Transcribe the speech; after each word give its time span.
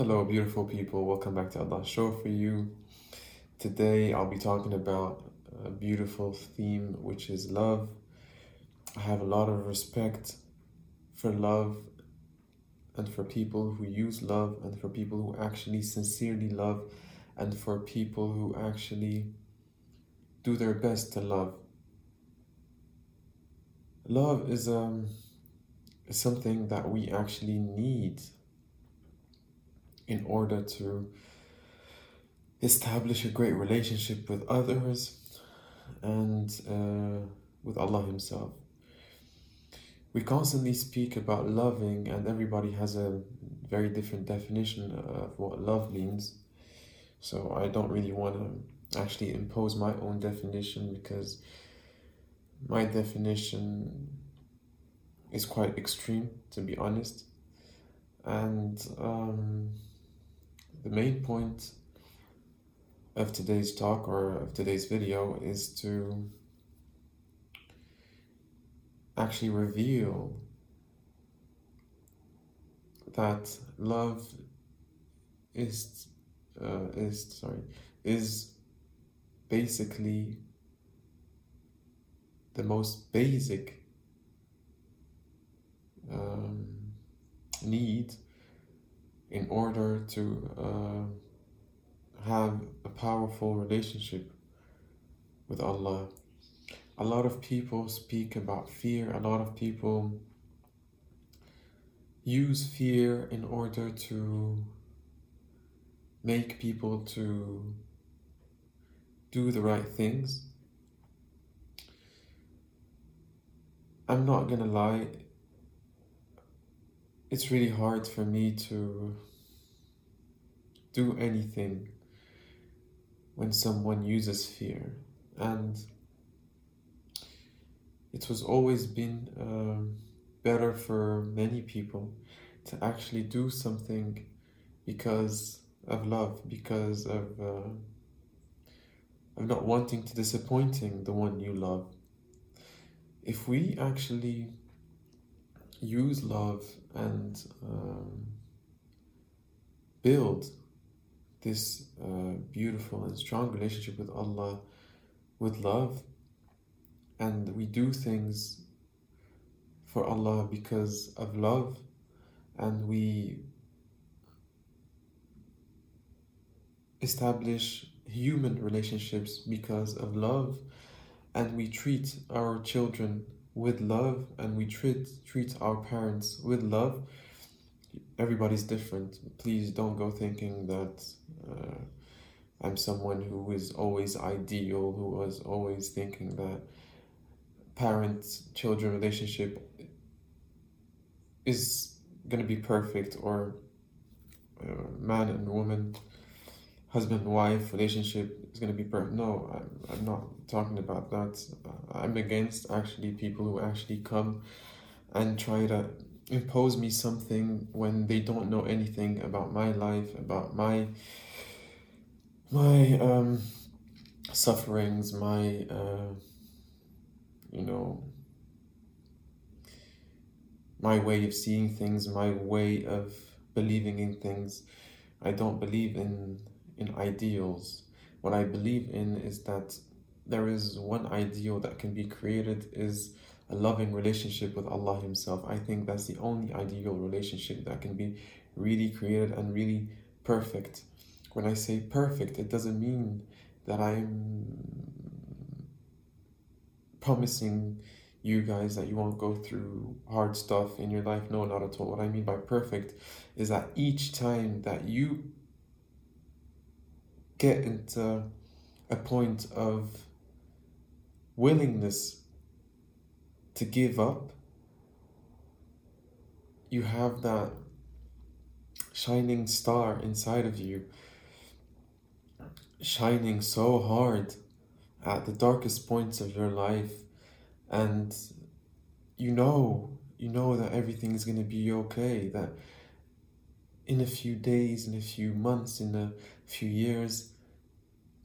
Hello, 0.00 0.24
beautiful 0.24 0.64
people. 0.64 1.04
Welcome 1.04 1.34
back 1.34 1.50
to 1.50 1.58
Allah's 1.58 1.86
show 1.86 2.10
for 2.10 2.28
you. 2.28 2.74
Today, 3.58 4.14
I'll 4.14 4.30
be 4.30 4.38
talking 4.38 4.72
about 4.72 5.22
a 5.62 5.68
beautiful 5.68 6.32
theme, 6.32 6.96
which 7.02 7.28
is 7.28 7.50
love. 7.50 7.86
I 8.96 9.00
have 9.00 9.20
a 9.20 9.24
lot 9.24 9.50
of 9.50 9.66
respect 9.66 10.36
for 11.14 11.30
love 11.30 11.76
and 12.96 13.12
for 13.12 13.24
people 13.24 13.74
who 13.74 13.84
use 13.84 14.22
love 14.22 14.56
and 14.64 14.80
for 14.80 14.88
people 14.88 15.18
who 15.18 15.36
actually 15.38 15.82
sincerely 15.82 16.48
love 16.48 16.90
and 17.36 17.54
for 17.54 17.78
people 17.80 18.32
who 18.32 18.56
actually 18.58 19.26
do 20.42 20.56
their 20.56 20.72
best 20.72 21.12
to 21.12 21.20
love. 21.20 21.52
Love 24.08 24.50
is 24.50 24.66
um 24.66 25.08
is 26.06 26.18
something 26.18 26.68
that 26.68 26.88
we 26.88 27.10
actually 27.10 27.58
need 27.58 28.22
in 30.10 30.24
order 30.26 30.60
to 30.60 31.08
establish 32.62 33.24
a 33.24 33.28
great 33.28 33.54
relationship 33.54 34.28
with 34.28 34.46
others 34.48 35.16
and 36.02 36.50
uh, 36.68 37.24
with 37.62 37.78
Allah 37.78 38.04
Himself. 38.06 38.50
We 40.12 40.22
constantly 40.22 40.74
speak 40.74 41.16
about 41.16 41.48
loving, 41.48 42.08
and 42.08 42.26
everybody 42.26 42.72
has 42.72 42.96
a 42.96 43.20
very 43.68 43.88
different 43.88 44.26
definition 44.26 44.90
of 44.92 45.38
what 45.38 45.60
love 45.60 45.92
means. 45.92 46.34
So 47.20 47.56
I 47.56 47.68
don't 47.68 47.90
really 47.90 48.12
want 48.12 48.34
to 48.92 48.98
actually 48.98 49.32
impose 49.32 49.76
my 49.76 49.94
own 50.02 50.18
definition 50.18 50.92
because 50.92 51.40
my 52.66 52.84
definition 52.84 54.08
is 55.30 55.46
quite 55.46 55.78
extreme, 55.78 56.30
to 56.50 56.60
be 56.60 56.76
honest. 56.76 57.24
And 58.24 58.84
um, 58.98 59.70
the 60.82 60.90
main 60.90 61.22
point 61.22 61.72
of 63.16 63.32
today's 63.32 63.74
talk 63.74 64.08
or 64.08 64.36
of 64.36 64.54
today's 64.54 64.86
video 64.86 65.38
is 65.42 65.68
to 65.68 66.30
actually 69.16 69.50
reveal 69.50 70.34
that 73.14 73.54
love 73.78 74.26
is 75.54 76.06
uh, 76.62 76.86
is 76.96 77.34
sorry 77.40 77.62
is 78.04 78.52
basically 79.48 80.38
the 82.54 82.62
most 82.62 83.12
basic 83.12 83.82
um, 86.12 86.66
need 87.62 88.14
in 89.30 89.46
order 89.48 90.04
to 90.08 90.50
uh, 90.58 92.28
have 92.28 92.60
a 92.84 92.88
powerful 92.88 93.54
relationship 93.54 94.30
with 95.48 95.60
Allah. 95.60 96.08
A 96.98 97.04
lot 97.04 97.24
of 97.24 97.40
people 97.40 97.88
speak 97.88 98.36
about 98.36 98.68
fear, 98.68 99.10
a 99.12 99.20
lot 99.20 99.40
of 99.40 99.56
people 99.56 100.20
use 102.24 102.66
fear 102.66 103.28
in 103.30 103.44
order 103.44 103.90
to 103.90 104.64
make 106.22 106.58
people 106.60 106.98
to 107.00 107.74
do 109.30 109.50
the 109.50 109.60
right 109.60 109.86
things. 109.86 110.42
I'm 114.08 114.26
not 114.26 114.48
gonna 114.48 114.66
lie, 114.66 115.06
it's 117.30 117.50
really 117.50 117.68
hard 117.68 118.06
for 118.06 118.24
me 118.24 118.52
to 118.52 119.16
do 120.92 121.16
anything 121.16 121.88
when 123.36 123.52
someone 123.52 124.04
uses 124.04 124.44
fear. 124.46 124.92
And 125.38 125.78
it 128.12 128.28
was 128.28 128.42
always 128.42 128.86
been 128.86 129.28
uh, 129.38 129.80
better 130.42 130.74
for 130.74 131.22
many 131.22 131.62
people 131.62 132.12
to 132.66 132.84
actually 132.84 133.22
do 133.22 133.48
something 133.48 134.26
because 134.84 135.60
of 135.86 136.06
love 136.06 136.42
because 136.48 137.06
of 137.06 137.40
uh, 137.40 137.70
of 139.36 139.46
not 139.46 139.64
wanting 139.64 140.02
to 140.02 140.14
disappointing 140.14 141.04
the 141.04 141.12
one 141.12 141.40
you 141.40 141.54
love. 141.54 141.86
If 143.22 143.48
we 143.48 143.76
actually 143.80 144.48
use 145.80 146.22
love 146.22 146.64
and 146.94 147.42
um, 147.62 148.26
build 150.02 150.46
this 151.42 151.84
uh, 152.02 152.34
beautiful 152.52 153.04
and 153.04 153.16
strong 153.18 153.50
relationship 153.50 153.98
with 153.98 154.10
Allah 154.10 154.60
with 155.38 155.58
love, 155.58 156.02
and 157.18 157.48
we 157.56 157.64
do 157.64 157.92
things 157.92 158.60
for 159.86 160.04
Allah 160.04 160.46
because 160.48 161.12
of 161.16 161.36
love, 161.36 161.78
and 162.58 162.86
we 162.86 163.38
establish 167.00 167.86
human 168.06 168.62
relationships 168.62 169.38
because 169.38 169.96
of 169.96 170.14
love, 170.14 170.58
and 171.34 171.56
we 171.56 171.68
treat 171.68 172.14
our 172.28 172.60
children 172.60 173.24
with 173.60 173.80
love, 173.80 174.26
and 174.38 174.56
we 174.56 174.66
treat 174.66 175.08
treat 175.24 175.54
our 175.60 175.76
parents 175.76 176.40
with 176.42 176.62
love 176.62 177.02
everybody's 178.18 178.62
different. 178.62 179.18
Please 179.38 179.70
don't 179.70 179.96
go 179.96 180.10
thinking 180.10 180.66
that 180.66 181.02
uh, 181.50 181.78
I'm 182.62 182.76
someone 182.76 183.22
who 183.22 183.50
is 183.52 183.72
always 183.72 184.16
ideal, 184.16 184.92
who 184.92 185.08
was 185.10 185.40
always 185.40 185.88
thinking 185.88 186.36
that 186.36 186.60
parent 187.74 188.24
children 188.54 188.92
relationship 188.92 189.52
is 191.46 191.94
going 192.28 192.42
to 192.42 192.46
be 192.46 192.56
perfect 192.56 193.16
or 193.20 193.56
uh, 194.62 194.90
man 194.98 195.30
and 195.30 195.48
woman 195.48 195.96
husband 196.90 197.24
wife 197.24 197.72
relationship 197.72 198.48
is 198.52 198.58
going 198.60 198.72
to 198.72 198.76
be 198.76 198.84
perfect 198.84 199.14
no 199.14 199.50
I'm, 199.54 199.70
I'm 199.92 200.04
not 200.04 200.22
talking 200.48 200.78
about 200.78 201.10
that 201.10 201.44
i'm 201.94 202.16
against 202.16 202.70
actually 202.70 203.12
people 203.12 203.44
who 203.44 203.60
actually 203.60 203.98
come 203.98 204.42
and 205.14 205.38
try 205.38 205.66
to 205.66 205.90
impose 206.30 206.76
me 206.76 206.88
something 206.90 207.66
when 207.72 208.06
they 208.06 208.20
don't 208.20 208.48
know 208.48 208.62
anything 208.62 209.20
about 209.22 209.52
my 209.52 209.72
life, 209.72 210.14
about 210.14 210.54
my 210.54 210.86
my 212.50 212.98
um, 213.00 213.40
sufferings, 214.32 215.12
my 215.12 215.66
uh, 215.68 216.14
you 217.50 217.62
know 217.62 218.04
my 220.80 220.98
way 220.98 221.26
of 221.26 221.34
seeing 221.34 221.68
things, 221.76 222.08
my 222.08 222.30
way 222.30 222.86
of 222.86 223.12
believing 223.54 223.98
in 223.98 224.14
things. 224.14 224.62
I 225.22 225.32
don't 225.32 225.60
believe 225.60 225.96
in 225.96 226.38
in 226.80 226.94
ideals. 226.96 227.82
What 228.22 228.34
I 228.34 228.44
believe 228.44 228.90
in 228.92 229.18
is 229.18 229.42
that 229.44 229.78
there 230.26 230.48
is 230.48 230.78
one 230.78 231.06
ideal 231.06 231.60
that 231.60 231.78
can 231.78 231.94
be 231.94 232.04
created 232.04 232.68
is 232.72 233.14
a 233.48 233.54
loving 233.54 233.92
relationship 233.92 234.56
with 234.56 234.66
Allah 234.66 235.00
Himself. 235.00 235.44
I 235.46 235.56
think 235.56 235.86
that's 235.86 236.06
the 236.06 236.18
only 236.18 236.52
ideal 236.54 236.92
relationship 236.92 237.64
that 237.64 237.80
can 237.80 237.94
be 237.94 238.16
really 238.56 238.90
created 238.90 239.32
and 239.32 239.54
really 239.54 239.88
perfect. 240.24 240.82
When 241.32 241.46
I 241.46 241.54
say 241.54 241.80
perfect, 241.80 242.38
it 242.38 242.48
doesn't 242.50 242.80
mean 242.80 243.22
that 243.66 243.80
I'm 243.80 244.46
promising 247.00 247.80
you 248.22 248.42
guys 248.42 248.76
that 248.76 248.86
you 248.86 248.96
won't 248.96 249.18
go 249.18 249.34
through 249.34 249.96
hard 250.10 250.36
stuff 250.36 250.78
in 250.78 250.90
your 250.90 251.02
life. 251.02 251.30
No, 251.30 251.44
not 251.44 251.62
at 251.62 251.80
all. 251.80 251.90
What 251.90 252.00
I 252.00 252.08
mean 252.08 252.24
by 252.24 252.36
perfect 252.36 253.00
is 253.36 253.48
that 253.48 253.70
each 253.74 254.12
time 254.12 254.62
that 254.62 254.88
you 254.88 255.24
get 257.40 257.64
into 257.64 258.22
a 258.90 258.96
point 258.96 259.46
of 259.56 259.88
willingness 261.36 262.20
to 263.54 263.64
give 263.64 263.98
up, 263.98 264.30
you 266.68 266.82
have 266.82 267.22
that 267.22 267.50
shining 268.92 269.46
star 269.46 269.98
inside 270.02 270.44
of 270.44 270.58
you, 270.58 270.84
shining 272.82 273.40
so 273.40 273.80
hard 273.80 274.34
at 275.04 275.24
the 275.24 275.32
darkest 275.32 275.88
points 275.88 276.20
of 276.20 276.36
your 276.36 276.48
life, 276.48 276.92
and 277.70 278.14
you 279.16 279.32
know, 279.32 279.98
you 280.18 280.28
know 280.28 280.58
that 280.58 280.72
everything 280.72 281.14
is 281.14 281.24
going 281.24 281.38
to 281.38 281.44
be 281.44 281.72
okay, 281.72 282.28
that 282.28 282.50
in 283.86 284.02
a 284.02 284.06
few 284.06 284.36
days, 284.36 284.86
in 284.86 284.94
a 284.94 285.00
few 285.00 285.32
months, 285.32 285.80
in 285.80 285.94
a 285.94 286.12
few 286.46 286.68
years, 286.68 287.29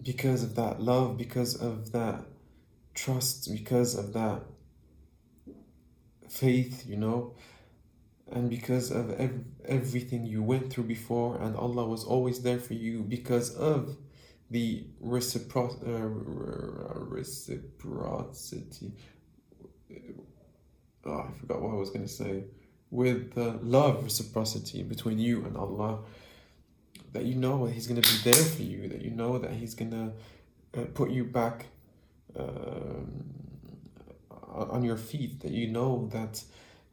because 0.02 0.44
of 0.44 0.56
that 0.56 0.82
love, 0.82 1.18
because 1.18 1.56
of 1.56 1.92
that 1.92 2.26
trust, 2.94 3.52
because 3.52 3.96
of 3.96 4.14
that 4.14 4.42
faith, 6.30 6.86
you 6.88 6.98
know, 6.98 7.34
and 8.32 8.50
because 8.50 8.92
of 8.92 9.12
ev- 9.20 9.44
everything 9.66 10.26
you 10.26 10.42
went 10.42 10.72
through 10.72 10.86
before, 10.86 11.38
and 11.42 11.56
Allah 11.56 11.88
was 11.88 12.04
always 12.04 12.42
there 12.42 12.60
for 12.60 12.74
you 12.74 13.02
because 13.04 13.56
of 13.56 13.98
the 14.50 14.86
recipro- 15.04 15.88
uh, 15.88 17.00
reciprocity. 17.00 18.92
Oh, 21.06 21.20
I 21.30 21.32
forgot 21.40 21.62
what 21.62 21.72
I 21.72 21.76
was 21.76 21.90
going 21.90 22.06
to 22.06 22.12
say. 22.12 22.46
With 22.92 23.34
the 23.34 23.60
love 23.62 24.04
reciprocity 24.04 24.84
between 24.84 25.20
you 25.20 25.46
and 25.46 25.58
Allah, 25.58 26.00
that 27.16 27.24
you 27.24 27.36
know 27.36 27.66
He's 27.66 27.88
going 27.88 28.02
to 28.02 28.08
be 28.14 28.32
there 28.32 28.44
for 28.44 28.62
you, 28.62 28.88
that 28.90 29.02
you 29.02 29.12
know 29.12 29.38
that 29.40 29.52
He's 29.52 29.74
going 29.74 29.92
to 29.92 30.80
uh, 30.80 30.86
put 30.94 31.10
you 31.10 31.24
back 31.24 31.68
um, 32.38 33.24
on 34.54 34.84
your 34.84 34.98
feet, 34.98 35.40
that 35.40 35.52
you 35.52 35.68
know 35.68 36.10
that 36.12 36.44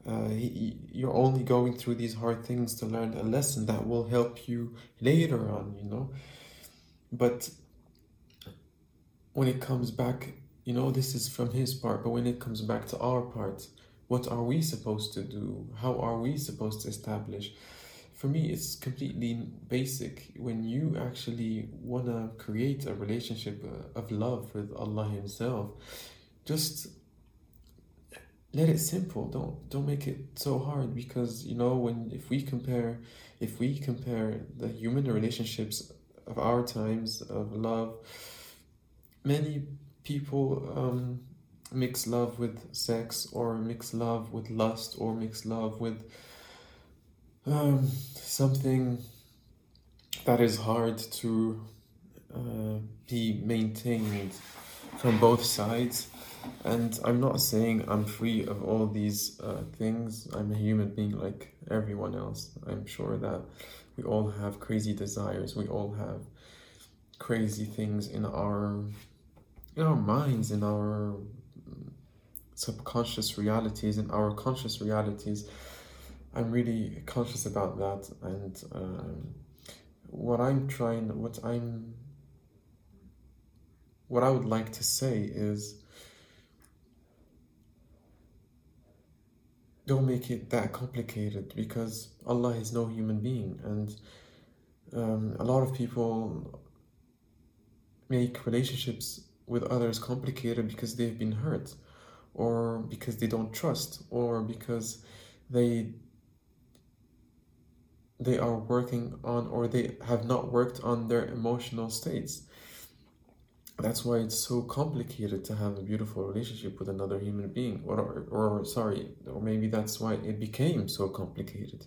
uh, 0.06 0.28
he, 0.28 0.76
you're 0.92 1.14
only 1.14 1.42
going 1.42 1.76
through 1.76 1.96
these 1.96 2.14
hard 2.14 2.44
things 2.44 2.74
to 2.76 2.86
learn 2.86 3.14
a 3.14 3.22
lesson 3.22 3.66
that 3.66 3.86
will 3.86 4.08
help 4.08 4.48
you 4.48 4.74
later 5.00 5.50
on, 5.50 5.74
you 5.82 5.88
know. 5.88 6.10
But 7.12 7.50
when 9.32 9.48
it 9.48 9.60
comes 9.60 9.90
back, 9.90 10.34
you 10.64 10.72
know, 10.72 10.90
this 10.90 11.14
is 11.14 11.28
from 11.28 11.50
his 11.50 11.74
part, 11.74 12.04
but 12.04 12.10
when 12.10 12.26
it 12.26 12.40
comes 12.40 12.60
back 12.62 12.86
to 12.88 12.98
our 12.98 13.22
part, 13.22 13.66
what 14.08 14.28
are 14.28 14.42
we 14.42 14.62
supposed 14.62 15.14
to 15.14 15.22
do? 15.22 15.68
How 15.80 15.98
are 15.98 16.18
we 16.18 16.36
supposed 16.36 16.82
to 16.82 16.88
establish? 16.88 17.52
For 18.22 18.28
me, 18.28 18.52
it's 18.52 18.76
completely 18.76 19.34
basic. 19.68 20.30
When 20.36 20.62
you 20.62 20.96
actually 20.96 21.68
want 21.72 22.06
to 22.06 22.30
create 22.38 22.86
a 22.86 22.94
relationship 22.94 23.64
uh, 23.64 23.98
of 23.98 24.12
love 24.12 24.54
with 24.54 24.72
Allah 24.76 25.08
Himself, 25.08 25.72
just 26.44 26.86
let 28.54 28.68
it 28.68 28.78
simple 28.78 29.26
don't 29.26 29.68
don't 29.70 29.86
make 29.86 30.06
it 30.06 30.20
so 30.36 30.60
hard 30.60 30.94
because 30.94 31.44
you 31.44 31.56
know 31.56 31.74
when 31.74 32.12
if 32.14 32.30
we 32.30 32.40
compare 32.42 33.00
if 33.40 33.58
we 33.58 33.76
compare 33.76 34.42
the 34.56 34.68
human 34.68 35.04
relationships 35.12 35.90
of 36.28 36.38
our 36.38 36.62
times 36.62 37.22
of 37.22 37.52
love 37.52 37.96
many 39.24 39.64
people 40.04 40.72
um, 40.76 41.18
mix 41.72 42.06
love 42.06 42.38
with 42.38 42.72
sex 42.72 43.26
or 43.32 43.56
mix 43.56 43.92
love 43.92 44.32
with 44.32 44.48
lust 44.48 44.94
or 44.98 45.12
mix 45.12 45.44
love 45.44 45.80
with 45.80 46.04
um, 47.46 47.88
something 48.14 48.98
that 50.24 50.40
is 50.40 50.56
hard 50.58 50.98
to 50.98 51.60
uh, 52.34 52.78
be 53.08 53.40
maintained 53.44 54.32
from 54.98 55.18
both 55.18 55.44
sides 55.44 56.08
and 56.64 56.98
I'm 57.04 57.20
not 57.20 57.40
saying 57.40 57.84
I'm 57.88 58.04
free 58.04 58.44
of 58.46 58.62
all 58.62 58.86
these 58.86 59.40
uh, 59.40 59.62
things. 59.78 60.28
I'm 60.32 60.52
a 60.52 60.56
human 60.56 60.90
being 60.94 61.18
like 61.18 61.54
everyone 61.70 62.14
else. 62.14 62.50
I'm 62.66 62.86
sure 62.86 63.16
that 63.16 63.42
we 63.96 64.04
all 64.04 64.30
have 64.30 64.60
crazy 64.60 64.94
desires. 64.94 65.56
We 65.56 65.66
all 65.66 65.92
have 65.94 66.20
crazy 67.18 67.64
things 67.64 68.08
in 68.08 68.24
our 68.24 68.84
in 69.76 69.82
our 69.82 69.96
minds, 69.96 70.50
in 70.50 70.62
our 70.62 71.14
subconscious 72.54 73.38
realities, 73.38 73.98
in 73.98 74.10
our 74.10 74.32
conscious 74.32 74.80
realities. 74.80 75.48
I'm 76.34 76.50
really 76.50 77.02
conscious 77.04 77.44
about 77.44 77.78
that, 77.78 78.10
and 78.22 78.64
um, 78.72 79.34
what 80.08 80.40
I'm 80.40 80.66
trying, 80.66 81.08
what 81.20 81.38
I'm, 81.44 81.94
what 84.08 84.22
I 84.22 84.30
would 84.30 84.46
like 84.46 84.72
to 84.72 84.82
say 84.84 85.20
is 85.20 85.82
don't 89.86 90.06
make 90.06 90.30
it 90.30 90.48
that 90.50 90.72
complicated 90.72 91.52
because 91.54 92.08
Allah 92.26 92.54
is 92.56 92.72
no 92.72 92.86
human 92.86 93.20
being, 93.20 93.60
and 93.64 93.94
um, 94.94 95.36
a 95.38 95.44
lot 95.44 95.62
of 95.62 95.74
people 95.74 96.60
make 98.08 98.46
relationships 98.46 99.20
with 99.46 99.64
others 99.64 99.98
complicated 99.98 100.68
because 100.68 100.96
they've 100.96 101.18
been 101.18 101.32
hurt, 101.32 101.74
or 102.32 102.78
because 102.88 103.18
they 103.18 103.26
don't 103.26 103.52
trust, 103.52 104.02
or 104.10 104.40
because 104.40 105.04
they 105.50 105.92
they 108.24 108.38
are 108.38 108.56
working 108.56 109.18
on 109.24 109.48
or 109.48 109.68
they 109.68 109.96
have 110.06 110.24
not 110.24 110.52
worked 110.52 110.80
on 110.82 111.08
their 111.08 111.26
emotional 111.26 111.90
states. 111.90 112.42
That's 113.78 114.04
why 114.04 114.18
it's 114.18 114.38
so 114.38 114.62
complicated 114.62 115.44
to 115.46 115.56
have 115.56 115.78
a 115.78 115.82
beautiful 115.82 116.24
relationship 116.24 116.78
with 116.78 116.88
another 116.88 117.18
human 117.18 117.48
being 117.48 117.82
or, 117.86 118.26
or, 118.30 118.60
or 118.60 118.64
sorry 118.64 119.08
or 119.26 119.40
maybe 119.40 119.66
that's 119.66 119.98
why 119.98 120.14
it 120.14 120.38
became 120.38 120.88
so 120.88 121.08
complicated. 121.08 121.86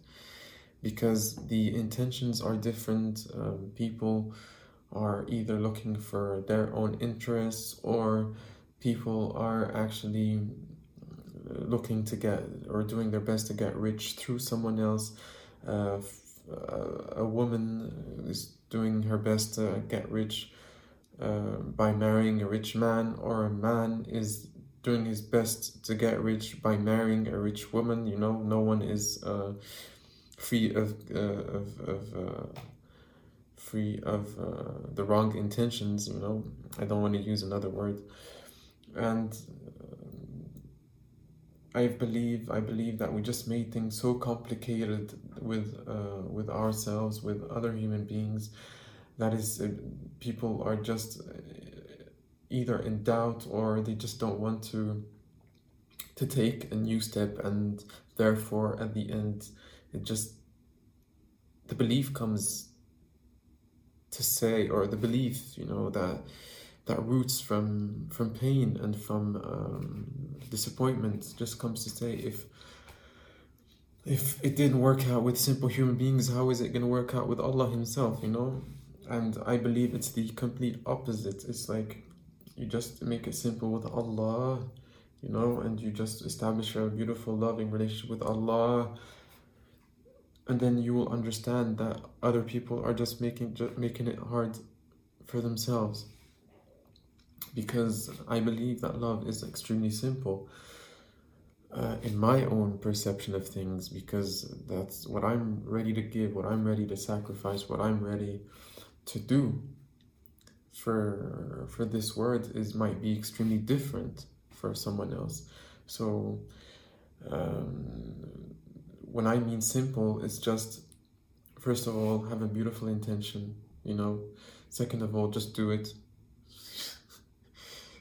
Because 0.81 1.35
the 1.47 1.75
intentions 1.75 2.41
are 2.41 2.55
different 2.55 3.27
um, 3.33 3.71
people 3.75 4.33
are 4.91 5.25
either 5.27 5.59
looking 5.59 5.95
for 5.95 6.43
their 6.47 6.73
own 6.73 6.97
interests 6.99 7.79
or 7.83 8.33
people 8.79 9.35
are 9.37 9.75
actually 9.75 10.41
uh, 11.49 11.59
looking 11.59 12.03
to 12.05 12.15
get 12.15 12.43
or 12.69 12.83
doing 12.83 13.11
their 13.11 13.19
best 13.19 13.47
to 13.47 13.53
get 13.53 13.75
rich 13.75 14.13
through 14.13 14.39
someone 14.39 14.79
else 14.79 15.13
uh, 15.67 15.97
a 17.15 17.25
woman 17.25 18.24
is 18.27 18.56
doing 18.69 19.03
her 19.03 19.18
best 19.18 19.56
to 19.56 19.81
get 19.88 20.09
rich 20.12 20.51
uh, 21.21 21.57
by 21.81 21.92
marrying 21.92 22.42
a 22.42 22.47
rich 22.47 22.75
man, 22.75 23.15
or 23.19 23.45
a 23.45 23.50
man 23.50 24.06
is 24.09 24.47
doing 24.83 25.06
his 25.06 25.21
best 25.21 25.83
to 25.86 25.95
get 25.95 26.21
rich 26.21 26.62
by 26.62 26.77
marrying 26.77 27.27
a 27.27 27.38
rich 27.38 27.74
woman. 27.74 28.06
You 28.06 28.18
know, 28.18 28.33
no 28.33 28.59
one 28.59 28.81
is 28.81 29.24
uh, 29.24 29.53
free 30.38 30.74
of 30.74 30.95
uh, 31.13 31.19
of, 31.19 31.80
of 31.88 32.15
uh, 32.15 32.59
free 33.56 34.00
of 34.03 34.38
uh, 34.39 34.74
the 34.94 35.03
wrong 35.03 35.36
intentions. 35.36 36.07
You 36.07 36.19
know, 36.19 36.44
I 36.77 36.86
don't 36.86 37.01
want 37.01 37.13
to 37.13 37.21
use 37.21 37.44
another 37.44 37.69
word, 37.69 38.01
and. 38.95 39.36
I 41.75 41.88
believe 41.88 42.50
I 42.50 42.62
believe 42.62 42.98
that 43.00 43.12
we 43.12 43.22
just 43.22 43.48
made 43.48 43.74
things 43.74 44.00
so 44.00 44.13
complicated 44.13 45.13
with 45.42 45.77
uh, 45.88 46.22
with 46.27 46.50
ourselves, 46.50 47.22
with 47.22 47.44
other 47.51 47.74
human 47.74 48.06
beings, 48.06 48.50
that 49.18 49.33
is 49.33 49.62
uh, 49.62 49.69
people 50.19 50.63
are 50.63 50.77
just 50.77 51.19
uh, 51.19 51.33
either 52.50 52.80
in 52.80 53.04
doubt 53.04 53.45
or 53.50 53.81
they 53.81 53.94
just 53.94 54.19
don't 54.19 54.39
want 54.39 54.63
to 54.72 55.04
to 56.16 56.25
take 56.25 56.72
a 56.72 56.75
new 56.75 57.01
step. 57.01 57.39
And 57.44 57.83
therefore 58.16 58.81
at 58.81 58.94
the 58.94 59.12
end 59.12 59.50
it 59.94 60.04
just 60.04 60.33
the 61.68 61.75
belief 61.75 62.13
comes 62.13 62.69
to 64.12 64.24
say 64.24 64.69
or 64.69 64.88
the 64.88 64.95
belief 64.95 65.57
you 65.57 65.66
know 65.66 65.90
that 65.90 66.21
that 66.85 67.01
roots 67.04 67.42
from 67.42 68.07
from 68.11 68.30
pain 68.31 68.80
and 68.81 68.95
from 68.95 69.35
um, 69.37 70.07
disappointment 70.49 71.33
just 71.37 71.59
comes 71.59 71.83
to 71.83 71.89
say 71.89 72.13
if 72.13 72.45
if 74.06 74.44
it 74.44 74.56
didn't 74.56 74.80
work 74.80 75.07
out 75.07 75.23
with 75.23 75.37
simple 75.37 75.68
human 75.68 75.95
beings 75.95 76.31
how 76.31 76.49
is 76.49 76.61
it 76.61 76.69
going 76.69 76.83
to 76.83 76.87
work 76.87 77.15
out 77.15 77.27
with 77.27 77.39
allah 77.39 77.69
himself 77.69 78.19
you 78.21 78.30
know 78.30 78.61
and 79.09 79.37
I 79.45 79.57
believe 79.57 79.94
it's 79.94 80.11
the 80.11 80.30
complete 80.30 80.80
opposite. 80.85 81.45
It's 81.45 81.69
like 81.69 82.04
you 82.56 82.65
just 82.65 83.01
make 83.01 83.27
it 83.27 83.35
simple 83.35 83.71
with 83.71 83.85
Allah, 83.85 84.59
you 85.21 85.30
know, 85.30 85.59
and 85.59 85.80
you 85.80 85.92
just 85.92 86.25
establish 86.25 86.75
a 86.75 86.87
beautiful, 86.87 87.35
loving 87.35 87.69
relationship 87.69 88.09
with 88.09 88.21
Allah, 88.21 88.97
and 90.47 90.59
then 90.59 90.81
you 90.81 90.94
will 90.94 91.09
understand 91.09 91.77
that 91.77 92.01
other 92.23 92.42
people 92.42 92.83
are 92.83 92.94
just 92.94 93.21
making 93.21 93.54
just 93.54 93.77
making 93.77 94.07
it 94.07 94.19
hard 94.19 94.57
for 95.25 95.42
themselves. 95.42 96.06
Because 97.56 98.12
I 98.28 98.40
believe 98.42 98.81
that 98.81 99.00
love 99.00 99.28
is 99.28 99.44
extremely 99.44 99.90
simple. 99.90 100.50
Uh, 101.71 101.97
in 102.04 102.18
my 102.18 102.45
own 102.45 102.78
perception 102.78 103.35
of 103.35 103.47
things, 103.47 103.90
because 103.90 104.44
that's 104.68 105.07
what 105.07 105.24
I'm 105.26 105.64
ready 105.66 105.94
to 105.94 106.02
give, 106.02 106.33
what 106.33 106.45
I'm 106.45 106.64
ready 106.64 106.85
to 106.88 106.95
sacrifice, 106.95 107.68
what 107.68 107.81
I'm 107.81 108.02
ready 108.02 108.42
to 109.07 109.19
do 109.19 109.62
for 110.76 111.66
for 111.69 111.85
this 111.85 112.16
word 112.18 112.52
is 112.56 112.76
might 112.76 113.02
be 113.02 113.18
extremely 113.18 113.57
different 113.57 114.26
for 114.50 114.76
someone 114.76 115.14
else 115.14 115.50
so 115.88 116.40
um, 117.31 117.85
when 119.02 119.26
i 119.26 119.38
mean 119.38 119.62
simple 119.62 120.24
it's 120.24 120.38
just 120.38 120.81
first 121.59 121.88
of 121.88 121.95
all 121.95 122.24
have 122.24 122.42
a 122.42 122.47
beautiful 122.47 122.90
intention 122.90 123.56
you 123.83 123.94
know 123.94 124.21
second 124.69 125.02
of 125.02 125.16
all 125.16 125.30
just 125.30 125.56
do 125.56 125.71
it 125.71 125.94